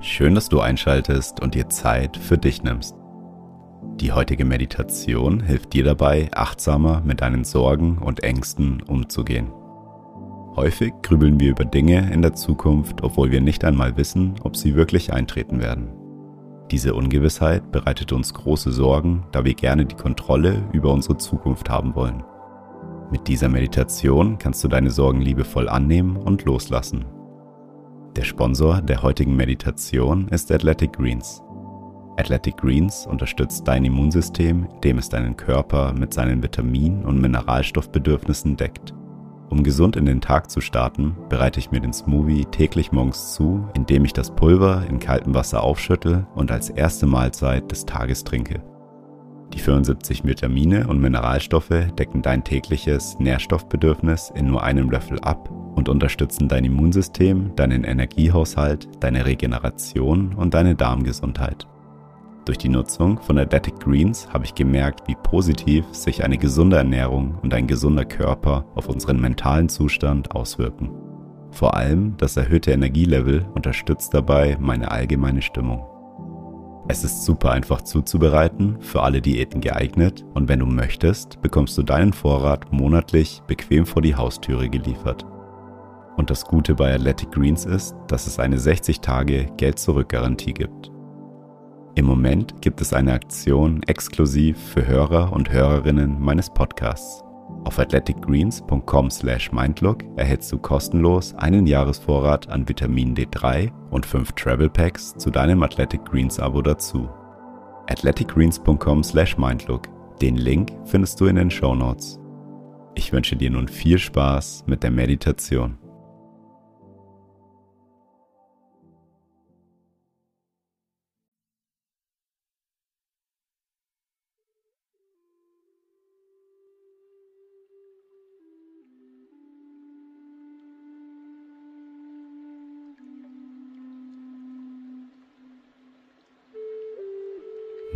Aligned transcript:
Schön, 0.00 0.34
dass 0.34 0.48
du 0.48 0.60
einschaltest 0.60 1.40
und 1.40 1.54
dir 1.54 1.68
Zeit 1.68 2.16
für 2.16 2.36
dich 2.36 2.62
nimmst. 2.62 2.94
Die 3.96 4.12
heutige 4.12 4.44
Meditation 4.44 5.40
hilft 5.40 5.72
dir 5.72 5.84
dabei, 5.84 6.28
achtsamer 6.34 7.00
mit 7.04 7.22
deinen 7.22 7.44
Sorgen 7.44 7.98
und 7.98 8.22
Ängsten 8.22 8.82
umzugehen. 8.82 9.50
Häufig 10.54 10.92
grübeln 11.02 11.40
wir 11.40 11.50
über 11.50 11.64
Dinge 11.64 12.12
in 12.12 12.20
der 12.20 12.34
Zukunft, 12.34 13.02
obwohl 13.02 13.30
wir 13.30 13.40
nicht 13.40 13.64
einmal 13.64 13.96
wissen, 13.96 14.34
ob 14.42 14.56
sie 14.56 14.74
wirklich 14.74 15.12
eintreten 15.12 15.60
werden. 15.60 15.88
Diese 16.70 16.94
Ungewissheit 16.94 17.72
bereitet 17.72 18.12
uns 18.12 18.34
große 18.34 18.72
Sorgen, 18.72 19.24
da 19.32 19.44
wir 19.44 19.54
gerne 19.54 19.86
die 19.86 19.96
Kontrolle 19.96 20.62
über 20.72 20.92
unsere 20.92 21.16
Zukunft 21.16 21.70
haben 21.70 21.94
wollen. 21.94 22.22
Mit 23.10 23.28
dieser 23.28 23.48
Meditation 23.48 24.36
kannst 24.36 24.62
du 24.62 24.68
deine 24.68 24.90
Sorgen 24.90 25.20
liebevoll 25.20 25.68
annehmen 25.68 26.16
und 26.16 26.44
loslassen. 26.44 27.06
Der 28.16 28.24
Sponsor 28.24 28.80
der 28.80 29.02
heutigen 29.02 29.36
Meditation 29.36 30.28
ist 30.28 30.50
Athletic 30.50 30.94
Greens. 30.94 31.42
Athletic 32.16 32.56
Greens 32.56 33.06
unterstützt 33.06 33.68
dein 33.68 33.84
Immunsystem, 33.84 34.66
indem 34.72 34.96
es 34.96 35.10
deinen 35.10 35.36
Körper 35.36 35.92
mit 35.92 36.14
seinen 36.14 36.42
Vitamin- 36.42 37.04
und 37.04 37.20
Mineralstoffbedürfnissen 37.20 38.56
deckt. 38.56 38.94
Um 39.50 39.62
gesund 39.62 39.96
in 39.96 40.06
den 40.06 40.22
Tag 40.22 40.50
zu 40.50 40.62
starten, 40.62 41.14
bereite 41.28 41.60
ich 41.60 41.70
mir 41.70 41.80
den 41.80 41.92
Smoothie 41.92 42.46
täglich 42.46 42.90
morgens 42.90 43.34
zu, 43.34 43.68
indem 43.74 44.06
ich 44.06 44.14
das 44.14 44.34
Pulver 44.34 44.86
in 44.88 44.98
kaltem 44.98 45.34
Wasser 45.34 45.62
aufschüttel 45.62 46.26
und 46.34 46.50
als 46.50 46.70
erste 46.70 47.04
Mahlzeit 47.04 47.70
des 47.70 47.84
Tages 47.84 48.24
trinke. 48.24 48.62
Die 49.52 49.60
75 49.60 50.24
Vitamine 50.24 50.88
und 50.88 51.00
Mineralstoffe 51.00 51.92
decken 51.98 52.22
dein 52.22 52.44
tägliches 52.44 53.18
Nährstoffbedürfnis 53.18 54.32
in 54.34 54.46
nur 54.46 54.62
einem 54.62 54.90
Löffel 54.90 55.20
ab 55.20 55.50
und 55.86 55.94
unterstützen 55.94 56.48
dein 56.48 56.64
Immunsystem, 56.64 57.54
deinen 57.54 57.84
Energiehaushalt, 57.84 58.88
deine 59.00 59.24
Regeneration 59.24 60.34
und 60.34 60.54
deine 60.54 60.74
Darmgesundheit. 60.74 61.66
Durch 62.44 62.58
die 62.58 62.68
Nutzung 62.68 63.20
von 63.20 63.38
Athletic 63.38 63.80
Greens 63.80 64.28
habe 64.32 64.44
ich 64.44 64.54
gemerkt, 64.54 65.08
wie 65.08 65.16
positiv 65.16 65.84
sich 65.90 66.22
eine 66.22 66.38
gesunde 66.38 66.76
Ernährung 66.76 67.38
und 67.42 67.52
ein 67.52 67.66
gesunder 67.66 68.04
Körper 68.04 68.64
auf 68.74 68.88
unseren 68.88 69.20
mentalen 69.20 69.68
Zustand 69.68 70.32
auswirken. 70.32 70.90
Vor 71.50 71.74
allem 71.74 72.16
das 72.18 72.36
erhöhte 72.36 72.70
Energielevel 72.70 73.46
unterstützt 73.54 74.14
dabei 74.14 74.56
meine 74.60 74.90
allgemeine 74.90 75.42
Stimmung. 75.42 75.86
Es 76.88 77.02
ist 77.02 77.24
super 77.24 77.50
einfach 77.50 77.82
zuzubereiten, 77.82 78.76
für 78.80 79.02
alle 79.02 79.20
Diäten 79.20 79.60
geeignet 79.60 80.24
und 80.34 80.48
wenn 80.48 80.60
du 80.60 80.66
möchtest, 80.66 81.42
bekommst 81.42 81.76
du 81.76 81.82
deinen 81.82 82.12
Vorrat 82.12 82.72
monatlich 82.72 83.42
bequem 83.48 83.86
vor 83.86 84.02
die 84.02 84.14
Haustüre 84.14 84.68
geliefert. 84.68 85.26
Und 86.16 86.30
das 86.30 86.44
Gute 86.44 86.74
bei 86.74 86.94
Athletic 86.94 87.30
Greens 87.30 87.66
ist, 87.66 87.94
dass 88.08 88.26
es 88.26 88.38
eine 88.38 88.58
60 88.58 89.00
Tage 89.00 89.46
Geld-Zurück-Garantie 89.56 90.54
gibt. 90.54 90.90
Im 91.94 92.04
Moment 92.04 92.60
gibt 92.60 92.80
es 92.80 92.92
eine 92.92 93.12
Aktion 93.12 93.82
exklusiv 93.84 94.58
für 94.58 94.86
Hörer 94.86 95.32
und 95.32 95.50
Hörerinnen 95.50 96.20
meines 96.20 96.50
Podcasts. 96.50 97.22
Auf 97.64 97.78
athleticgreens.com/mindlook 97.78 100.04
erhältst 100.16 100.52
du 100.52 100.58
kostenlos 100.58 101.34
einen 101.34 101.66
Jahresvorrat 101.66 102.48
an 102.48 102.68
Vitamin 102.68 103.14
D3 103.14 103.72
und 103.90 104.04
fünf 104.04 104.32
Travel 104.32 104.68
Packs 104.68 105.14
zu 105.16 105.30
deinem 105.30 105.62
Athletic 105.62 106.04
Greens 106.04 106.38
Abo 106.38 106.60
dazu. 106.60 107.08
athleticgreens.com/mindlook. 107.88 109.88
Den 110.20 110.36
Link 110.36 110.72
findest 110.84 111.18
du 111.20 111.26
in 111.26 111.36
den 111.36 111.50
Show 111.50 111.74
Notes. 111.74 112.18
Ich 112.94 113.12
wünsche 113.12 113.36
dir 113.36 113.50
nun 113.50 113.68
viel 113.68 113.98
Spaß 113.98 114.64
mit 114.66 114.82
der 114.82 114.90
Meditation. 114.90 115.78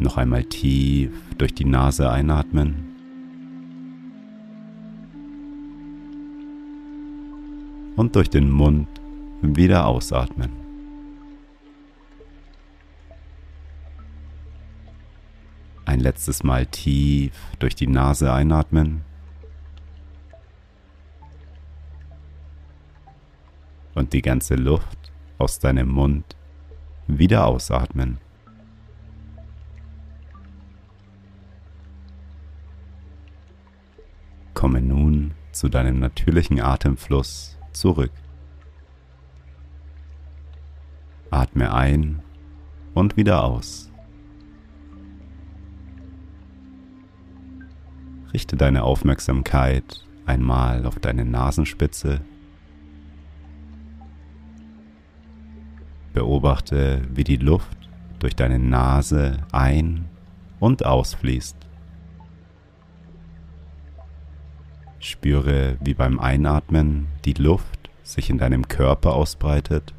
Noch 0.00 0.16
einmal 0.16 0.44
tief 0.44 1.12
durch 1.36 1.52
die 1.52 1.66
Nase 1.66 2.10
einatmen. 2.10 2.86
Und 7.96 8.16
durch 8.16 8.30
den 8.30 8.50
Mund 8.50 8.88
wieder 9.42 9.86
ausatmen. 9.86 10.52
Ein 15.84 16.00
letztes 16.00 16.42
Mal 16.44 16.64
tief 16.64 17.34
durch 17.58 17.74
die 17.74 17.86
Nase 17.86 18.32
einatmen. 18.32 19.02
Und 23.94 24.14
die 24.14 24.22
ganze 24.22 24.54
Luft 24.54 25.12
aus 25.36 25.58
deinem 25.58 25.90
Mund 25.90 26.36
wieder 27.06 27.46
ausatmen. 27.46 28.18
Komme 34.70 34.82
nun 34.82 35.34
zu 35.50 35.68
deinem 35.68 35.98
natürlichen 35.98 36.60
Atemfluss 36.60 37.58
zurück. 37.72 38.12
Atme 41.28 41.74
ein 41.74 42.22
und 42.94 43.16
wieder 43.16 43.42
aus. 43.42 43.90
Richte 48.32 48.56
deine 48.56 48.84
Aufmerksamkeit 48.84 50.06
einmal 50.24 50.86
auf 50.86 51.00
deine 51.00 51.24
Nasenspitze. 51.24 52.20
Beobachte, 56.12 57.02
wie 57.12 57.24
die 57.24 57.38
Luft 57.38 57.90
durch 58.20 58.36
deine 58.36 58.60
Nase 58.60 59.38
ein- 59.50 60.08
und 60.60 60.86
ausfließt. 60.86 61.59
Spüre, 65.00 65.76
wie 65.80 65.94
beim 65.94 66.20
Einatmen 66.20 67.08
die 67.24 67.32
Luft 67.32 67.90
sich 68.02 68.30
in 68.30 68.38
deinem 68.38 68.68
Körper 68.68 69.14
ausbreitet 69.14 69.94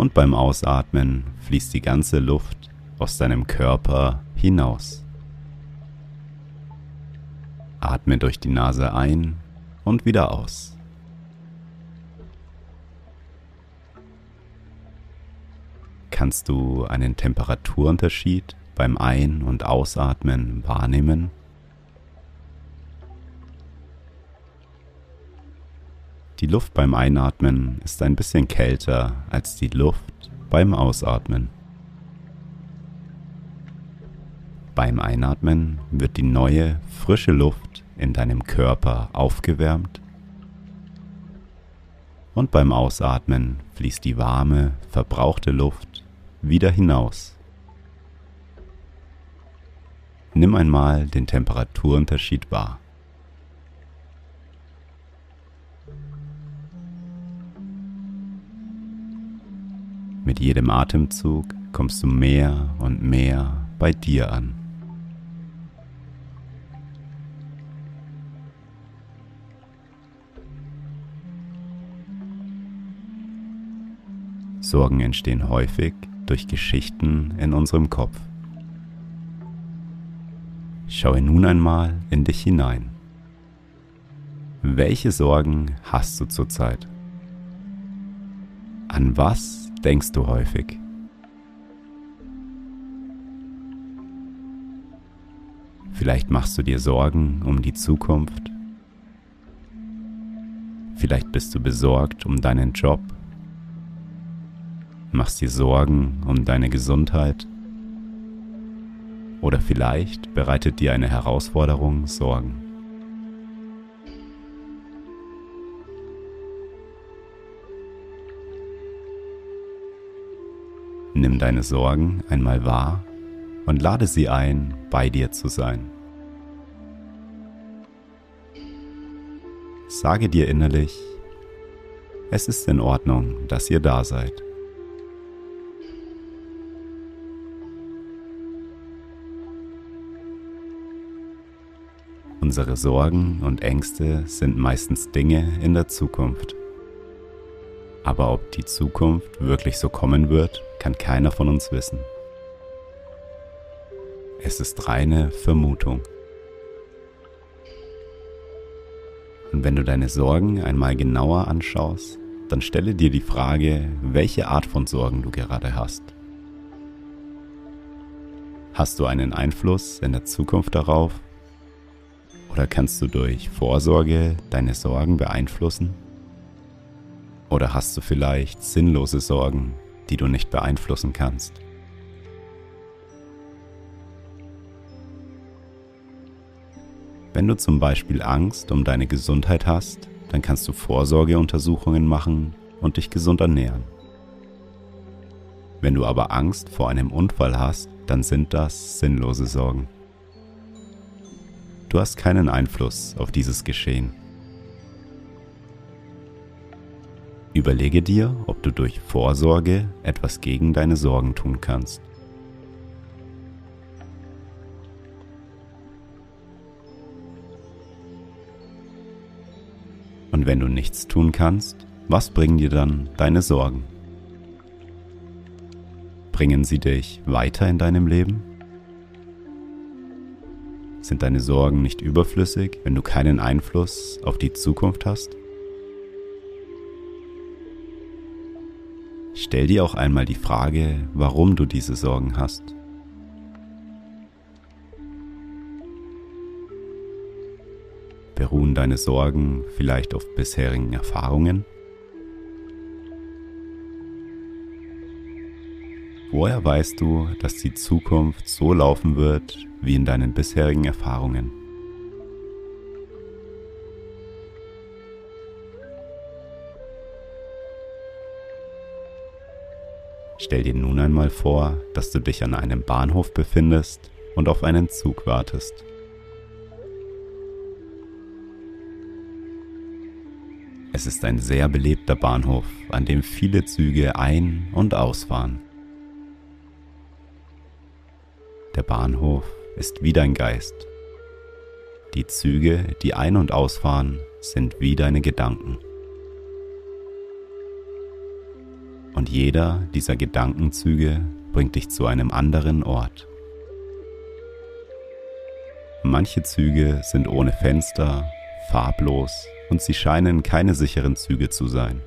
und 0.00 0.14
beim 0.14 0.32
Ausatmen 0.32 1.24
fließt 1.40 1.74
die 1.74 1.82
ganze 1.82 2.20
Luft 2.20 2.70
aus 2.98 3.18
deinem 3.18 3.46
Körper 3.46 4.20
hinaus. 4.34 5.04
Atme 7.80 8.16
durch 8.16 8.40
die 8.40 8.48
Nase 8.48 8.94
ein 8.94 9.36
und 9.84 10.06
wieder 10.06 10.32
aus. 10.32 10.74
Kannst 16.10 16.48
du 16.48 16.86
einen 16.86 17.16
Temperaturunterschied 17.16 18.56
beim 18.74 18.96
Ein- 18.96 19.42
und 19.42 19.66
Ausatmen 19.66 20.66
wahrnehmen? 20.66 21.30
Die 26.40 26.46
Luft 26.46 26.72
beim 26.72 26.94
Einatmen 26.94 27.82
ist 27.84 28.00
ein 28.00 28.16
bisschen 28.16 28.48
kälter 28.48 29.14
als 29.28 29.56
die 29.56 29.68
Luft 29.68 30.30
beim 30.48 30.72
Ausatmen. 30.72 31.50
Beim 34.74 35.00
Einatmen 35.00 35.80
wird 35.90 36.16
die 36.16 36.22
neue, 36.22 36.80
frische 36.88 37.32
Luft 37.32 37.84
in 37.98 38.14
deinem 38.14 38.42
Körper 38.42 39.10
aufgewärmt 39.12 40.00
und 42.34 42.50
beim 42.50 42.72
Ausatmen 42.72 43.58
fließt 43.74 44.02
die 44.02 44.16
warme, 44.16 44.72
verbrauchte 44.90 45.50
Luft 45.50 46.06
wieder 46.40 46.70
hinaus. 46.70 47.36
Nimm 50.32 50.54
einmal 50.54 51.06
den 51.06 51.26
Temperaturunterschied 51.26 52.50
wahr. 52.50 52.79
Mit 60.24 60.38
jedem 60.38 60.70
Atemzug 60.70 61.46
kommst 61.72 62.02
du 62.02 62.06
mehr 62.06 62.74
und 62.78 63.02
mehr 63.02 63.66
bei 63.78 63.92
dir 63.92 64.32
an. 64.32 64.54
Sorgen 74.60 75.00
entstehen 75.00 75.48
häufig 75.48 75.94
durch 76.26 76.46
Geschichten 76.46 77.34
in 77.38 77.52
unserem 77.54 77.90
Kopf. 77.90 78.16
Schaue 80.86 81.22
nun 81.22 81.44
einmal 81.44 81.94
in 82.10 82.24
dich 82.24 82.42
hinein. 82.42 82.90
Welche 84.62 85.10
Sorgen 85.10 85.74
hast 85.82 86.20
du 86.20 86.26
zurzeit? 86.26 86.86
An 88.88 89.16
was 89.16 89.59
denkst 89.84 90.12
du 90.12 90.26
häufig? 90.26 90.78
Vielleicht 95.92 96.30
machst 96.30 96.56
du 96.56 96.62
dir 96.62 96.78
Sorgen 96.78 97.42
um 97.44 97.60
die 97.60 97.74
Zukunft. 97.74 98.50
Vielleicht 100.96 101.30
bist 101.32 101.54
du 101.54 101.60
besorgt 101.60 102.26
um 102.26 102.40
deinen 102.40 102.72
Job 102.72 103.00
machst 105.12 105.40
dir 105.40 105.50
Sorgen 105.50 106.22
um 106.26 106.44
deine 106.44 106.70
Gesundheit 106.70 107.46
oder 109.40 109.60
vielleicht 109.60 110.32
bereitet 110.34 110.80
dir 110.80 110.92
eine 110.92 111.08
Herausforderung 111.08 112.06
Sorgen. 112.06 112.69
Nimm 121.20 121.38
deine 121.38 121.62
Sorgen 121.62 122.22
einmal 122.30 122.64
wahr 122.64 123.04
und 123.66 123.82
lade 123.82 124.06
sie 124.06 124.30
ein, 124.30 124.72
bei 124.88 125.10
dir 125.10 125.30
zu 125.30 125.48
sein. 125.48 125.90
Sage 129.86 130.30
dir 130.30 130.48
innerlich, 130.48 130.98
es 132.30 132.48
ist 132.48 132.66
in 132.68 132.80
Ordnung, 132.80 133.46
dass 133.48 133.68
ihr 133.68 133.80
da 133.80 134.02
seid. 134.02 134.32
Unsere 142.40 142.78
Sorgen 142.78 143.40
und 143.42 143.60
Ängste 143.60 144.22
sind 144.24 144.56
meistens 144.56 145.10
Dinge 145.10 145.58
in 145.60 145.74
der 145.74 145.86
Zukunft. 145.86 146.56
Aber 148.10 148.32
ob 148.32 148.50
die 148.50 148.64
Zukunft 148.64 149.40
wirklich 149.40 149.78
so 149.78 149.88
kommen 149.88 150.30
wird, 150.30 150.64
kann 150.80 150.98
keiner 150.98 151.30
von 151.30 151.48
uns 151.48 151.70
wissen. 151.70 152.00
Es 154.42 154.58
ist 154.58 154.88
reine 154.88 155.30
Vermutung. 155.30 156.00
Und 159.52 159.62
wenn 159.62 159.76
du 159.76 159.84
deine 159.84 160.08
Sorgen 160.08 160.60
einmal 160.60 160.96
genauer 160.96 161.46
anschaust, 161.46 162.18
dann 162.48 162.62
stelle 162.62 162.96
dir 162.96 163.10
die 163.10 163.20
Frage, 163.20 163.88
welche 164.02 164.48
Art 164.48 164.66
von 164.66 164.88
Sorgen 164.88 165.22
du 165.22 165.30
gerade 165.30 165.76
hast. 165.76 166.02
Hast 168.74 168.98
du 168.98 169.06
einen 169.06 169.32
Einfluss 169.32 170.00
in 170.00 170.10
der 170.10 170.24
Zukunft 170.24 170.74
darauf, 170.74 171.12
oder 172.52 172.66
kannst 172.66 173.00
du 173.02 173.06
durch 173.06 173.50
Vorsorge 173.50 174.34
deine 174.50 174.74
Sorgen 174.74 175.16
beeinflussen? 175.16 176.09
Oder 177.50 177.74
hast 177.74 177.96
du 177.96 178.00
vielleicht 178.00 178.62
sinnlose 178.62 179.20
Sorgen, 179.20 179.74
die 180.08 180.16
du 180.16 180.28
nicht 180.28 180.50
beeinflussen 180.50 181.12
kannst? 181.12 181.60
Wenn 187.34 187.48
du 187.48 187.56
zum 187.56 187.80
Beispiel 187.80 188.22
Angst 188.22 188.70
um 188.70 188.84
deine 188.84 189.06
Gesundheit 189.06 189.66
hast, 189.66 190.08
dann 190.30 190.42
kannst 190.42 190.66
du 190.68 190.72
Vorsorgeuntersuchungen 190.72 192.06
machen 192.06 192.54
und 192.80 192.96
dich 192.96 193.10
gesund 193.10 193.40
ernähren. 193.40 193.82
Wenn 195.80 195.94
du 195.94 196.04
aber 196.04 196.30
Angst 196.32 196.68
vor 196.68 196.88
einem 196.88 197.10
Unfall 197.10 197.58
hast, 197.58 197.88
dann 198.06 198.22
sind 198.22 198.54
das 198.54 199.00
sinnlose 199.00 199.46
Sorgen. 199.46 199.88
Du 201.88 201.98
hast 201.98 202.16
keinen 202.16 202.48
Einfluss 202.48 203.16
auf 203.18 203.32
dieses 203.32 203.64
Geschehen. 203.64 204.19
Überlege 207.60 208.00
dir, 208.00 208.34
ob 208.46 208.62
du 208.62 208.70
durch 208.70 209.00
Vorsorge 209.00 209.86
etwas 210.02 210.40
gegen 210.40 210.72
deine 210.72 210.96
Sorgen 210.96 211.34
tun 211.34 211.60
kannst. 211.60 212.00
Und 220.32 220.46
wenn 220.46 220.58
du 220.58 220.68
nichts 220.68 221.06
tun 221.06 221.32
kannst, 221.32 221.86
was 222.08 222.30
bringen 222.30 222.56
dir 222.56 222.70
dann 222.70 223.10
deine 223.18 223.42
Sorgen? 223.42 223.84
Bringen 226.32 226.64
sie 226.64 226.78
dich 226.78 227.20
weiter 227.26 227.68
in 227.68 227.76
deinem 227.76 228.06
Leben? 228.06 228.42
Sind 231.02 231.22
deine 231.22 231.40
Sorgen 231.40 231.82
nicht 231.82 232.00
überflüssig, 232.00 232.78
wenn 232.84 232.94
du 232.94 233.02
keinen 233.02 233.38
Einfluss 233.38 234.18
auf 234.24 234.38
die 234.38 234.54
Zukunft 234.54 235.04
hast? 235.04 235.36
Stell 239.34 239.66
dir 239.66 239.84
auch 239.84 239.94
einmal 239.94 240.24
die 240.24 240.34
Frage, 240.34 241.08
warum 241.14 241.56
du 241.56 241.64
diese 241.64 241.94
Sorgen 241.94 242.36
hast. 242.36 242.74
Beruhen 248.34 248.74
deine 248.74 248.96
Sorgen 248.96 249.64
vielleicht 249.76 250.14
auf 250.14 250.24
bisherigen 250.34 250.92
Erfahrungen? 250.92 251.64
Woher 256.32 256.64
weißt 256.64 257.00
du, 257.00 257.28
dass 257.40 257.56
die 257.56 257.74
Zukunft 257.74 258.48
so 258.48 258.72
laufen 258.72 259.16
wird 259.16 259.58
wie 259.82 259.94
in 259.94 260.04
deinen 260.04 260.32
bisherigen 260.32 260.84
Erfahrungen? 260.84 261.59
Stell 270.50 270.64
dir 270.64 270.74
nun 270.74 270.98
einmal 270.98 271.30
vor, 271.30 271.80
dass 271.94 272.10
du 272.10 272.18
dich 272.18 272.42
an 272.42 272.54
einem 272.54 272.82
Bahnhof 272.82 273.32
befindest 273.32 274.10
und 274.34 274.48
auf 274.48 274.64
einen 274.64 274.88
Zug 274.88 275.24
wartest. 275.24 275.84
Es 280.92 281.06
ist 281.06 281.24
ein 281.24 281.38
sehr 281.38 281.68
belebter 281.68 282.16
Bahnhof, 282.16 282.64
an 282.88 283.04
dem 283.04 283.22
viele 283.22 283.64
Züge 283.64 284.16
ein- 284.16 284.66
und 284.72 284.92
ausfahren. 284.92 285.60
Der 288.74 288.82
Bahnhof 288.82 289.44
ist 289.76 290.02
wie 290.02 290.12
dein 290.12 290.34
Geist. 290.34 290.74
Die 292.14 292.26
Züge, 292.26 292.96
die 293.04 293.14
ein- 293.14 293.36
und 293.36 293.52
ausfahren, 293.52 294.18
sind 294.40 294.80
wie 294.80 294.96
deine 294.96 295.20
Gedanken. 295.20 295.78
Und 299.14 299.28
jeder 299.28 299.82
dieser 299.94 300.16
Gedankenzüge 300.16 301.20
bringt 301.52 301.74
dich 301.74 301.88
zu 301.90 302.06
einem 302.06 302.30
anderen 302.30 302.82
Ort. 302.82 303.26
Manche 306.02 306.42
Züge 306.42 307.02
sind 307.04 307.28
ohne 307.28 307.52
Fenster, 307.52 308.30
farblos 308.70 309.46
und 309.68 309.82
sie 309.82 309.94
scheinen 309.94 310.42
keine 310.42 310.74
sicheren 310.74 311.16
Züge 311.16 311.50
zu 311.50 311.66
sein. 311.66 312.00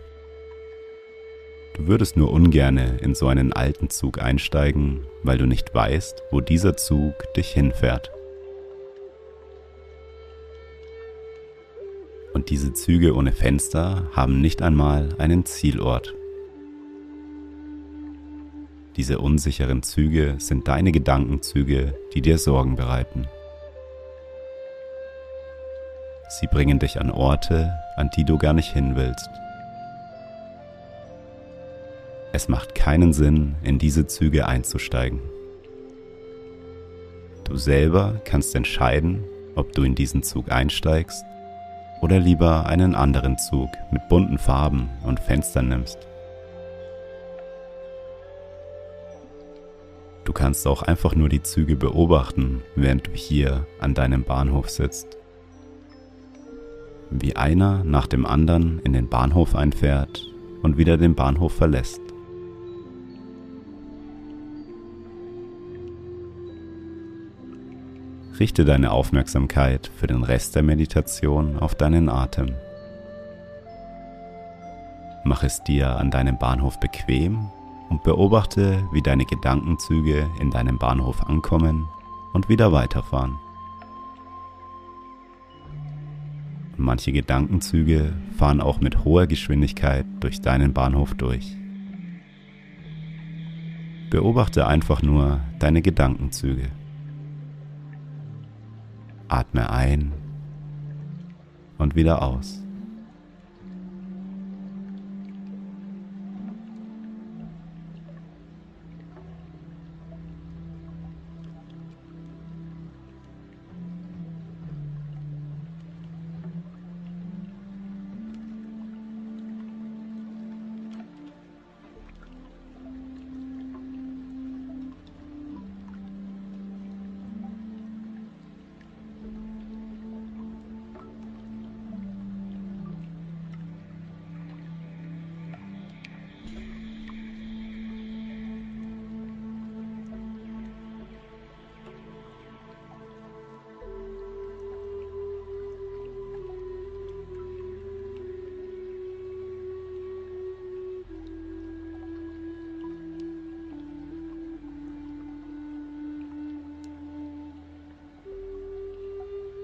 Du 1.75 1.87
würdest 1.87 2.17
nur 2.17 2.31
ungerne 2.31 2.97
in 3.01 3.15
so 3.15 3.27
einen 3.27 3.51
alten 3.51 3.89
Zug 3.89 4.21
einsteigen, 4.21 5.05
weil 5.23 5.37
du 5.37 5.45
nicht 5.45 5.73
weißt, 5.73 6.23
wo 6.31 6.39
dieser 6.39 6.77
Zug 6.77 7.13
dich 7.35 7.49
hinfährt. 7.49 8.11
Und 12.33 12.49
diese 12.49 12.73
Züge 12.73 13.15
ohne 13.15 13.31
Fenster 13.31 14.07
haben 14.13 14.41
nicht 14.41 14.61
einmal 14.61 15.09
einen 15.17 15.45
Zielort. 15.45 16.15
Diese 18.95 19.17
unsicheren 19.19 19.81
Züge 19.81 20.35
sind 20.37 20.67
deine 20.67 20.91
Gedankenzüge, 20.91 21.95
die 22.13 22.21
dir 22.21 22.37
Sorgen 22.37 22.75
bereiten. 22.75 23.27
Sie 26.39 26.47
bringen 26.47 26.77
dich 26.77 26.99
an 26.99 27.09
Orte, 27.09 27.73
an 27.95 28.09
die 28.15 28.23
du 28.23 28.37
gar 28.37 28.53
nicht 28.53 28.71
hin 28.71 28.95
willst. 28.95 29.29
Es 32.33 32.47
macht 32.47 32.75
keinen 32.75 33.13
Sinn, 33.13 33.55
in 33.63 33.79
diese 33.79 34.07
Züge 34.07 34.47
einzusteigen. 34.47 35.19
Du 37.43 37.57
selber 37.57 38.21
kannst 38.25 38.55
entscheiden, 38.55 39.23
ob 39.55 39.73
du 39.73 39.83
in 39.83 39.95
diesen 39.95 40.23
Zug 40.23 40.51
einsteigst 40.51 41.23
oder 42.01 42.19
lieber 42.19 42.67
einen 42.67 42.95
anderen 42.95 43.37
Zug 43.37 43.69
mit 43.91 44.07
bunten 44.07 44.37
Farben 44.37 44.89
und 45.03 45.19
Fenstern 45.19 45.69
nimmst. 45.69 45.99
Du 50.33 50.39
kannst 50.39 50.65
auch 50.65 50.81
einfach 50.81 51.13
nur 51.13 51.29
die 51.29 51.43
Züge 51.43 51.75
beobachten, 51.75 52.63
während 52.75 53.05
du 53.05 53.11
hier 53.11 53.67
an 53.79 53.93
deinem 53.93 54.23
Bahnhof 54.23 54.67
sitzt. 54.67 55.15
Wie 57.11 57.35
einer 57.35 57.83
nach 57.83 58.07
dem 58.07 58.25
anderen 58.25 58.79
in 58.79 58.93
den 58.93 59.09
Bahnhof 59.09 59.53
einfährt 59.53 60.25
und 60.63 60.75
wieder 60.75 60.97
den 60.97 61.13
Bahnhof 61.13 61.53
verlässt. 61.53 62.01
Richte 68.39 68.65
deine 68.65 68.89
Aufmerksamkeit 68.89 69.91
für 69.95 70.07
den 70.07 70.23
Rest 70.23 70.55
der 70.55 70.63
Meditation 70.63 71.59
auf 71.59 71.75
deinen 71.75 72.09
Atem. 72.09 72.55
Mach 75.25 75.43
es 75.43 75.63
dir 75.63 75.95
an 75.97 76.09
deinem 76.09 76.39
Bahnhof 76.39 76.79
bequem 76.79 77.51
und 77.89 78.03
beobachte, 78.03 78.87
wie 78.91 79.01
deine 79.01 79.25
Gedankenzüge 79.25 80.29
in 80.39 80.51
deinem 80.51 80.77
Bahnhof 80.77 81.23
ankommen 81.23 81.87
und 82.33 82.49
wieder 82.49 82.71
weiterfahren. 82.71 83.37
Manche 86.77 87.11
Gedankenzüge 87.11 88.13
fahren 88.37 88.59
auch 88.59 88.81
mit 88.81 89.05
hoher 89.05 89.27
Geschwindigkeit 89.27 90.05
durch 90.19 90.41
deinen 90.41 90.73
Bahnhof 90.73 91.13
durch. 91.13 91.55
Beobachte 94.09 94.67
einfach 94.67 95.01
nur 95.01 95.39
deine 95.59 95.81
Gedankenzüge. 95.81 96.69
Atme 99.27 99.69
ein 99.69 100.11
und 101.77 101.95
wieder 101.95 102.21
aus. 102.21 102.62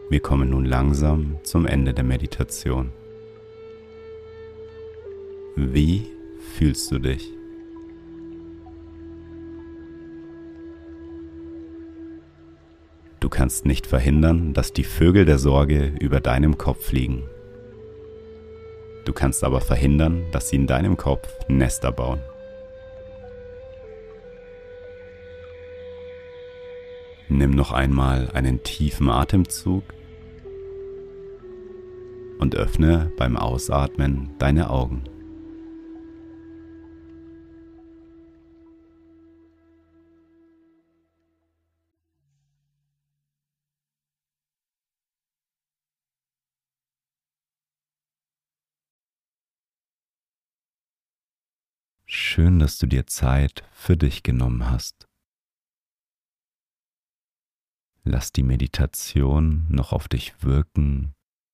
Wir 0.10 0.22
kommen 0.22 0.50
nun 0.50 0.66
langsam 0.66 1.38
zum 1.44 1.68
Ende 1.68 1.94
der 1.94 2.04
Meditation. 2.04 2.92
Wie 5.56 6.08
fühlst 6.56 6.92
du 6.92 6.98
dich? 6.98 7.32
Du 13.20 13.30
kannst 13.30 13.68
nicht 13.68 13.86
verhindern, 13.86 14.56
dass 14.56 14.74
die 14.74 14.84
Vögel 14.84 15.25
der 15.25 15.38
Sorge 15.38 15.94
über 16.00 16.20
deinem 16.20 16.58
Kopf 16.58 16.88
fliegen. 16.88 17.25
Du 19.06 19.13
kannst 19.13 19.44
aber 19.44 19.62
verhindern, 19.62 20.24
dass 20.32 20.50
sie 20.50 20.56
in 20.56 20.66
deinem 20.66 20.98
Kopf 20.98 21.28
Nester 21.48 21.92
bauen. 21.92 22.20
Nimm 27.28 27.51
noch 27.51 27.72
einmal 27.72 28.32
einen 28.32 28.63
tiefen 28.63 29.08
Atemzug 29.08 29.84
und 32.39 32.55
öffne 32.55 33.12
beim 33.17 33.38
Ausatmen 33.38 34.31
deine 34.39 34.69
Augen. 34.69 35.03
Schön, 52.05 52.58
dass 52.58 52.77
du 52.77 52.88
dir 52.88 53.05
Zeit 53.05 53.63
für 53.72 53.98
dich 53.98 54.24
genommen 54.24 54.72
hast. 54.72 55.08
Lass 58.03 58.31
die 58.31 58.43
Meditation 58.43 59.67
noch 59.69 59.91
auf 59.93 60.08
dich 60.08 60.34
wirken 60.41 61.13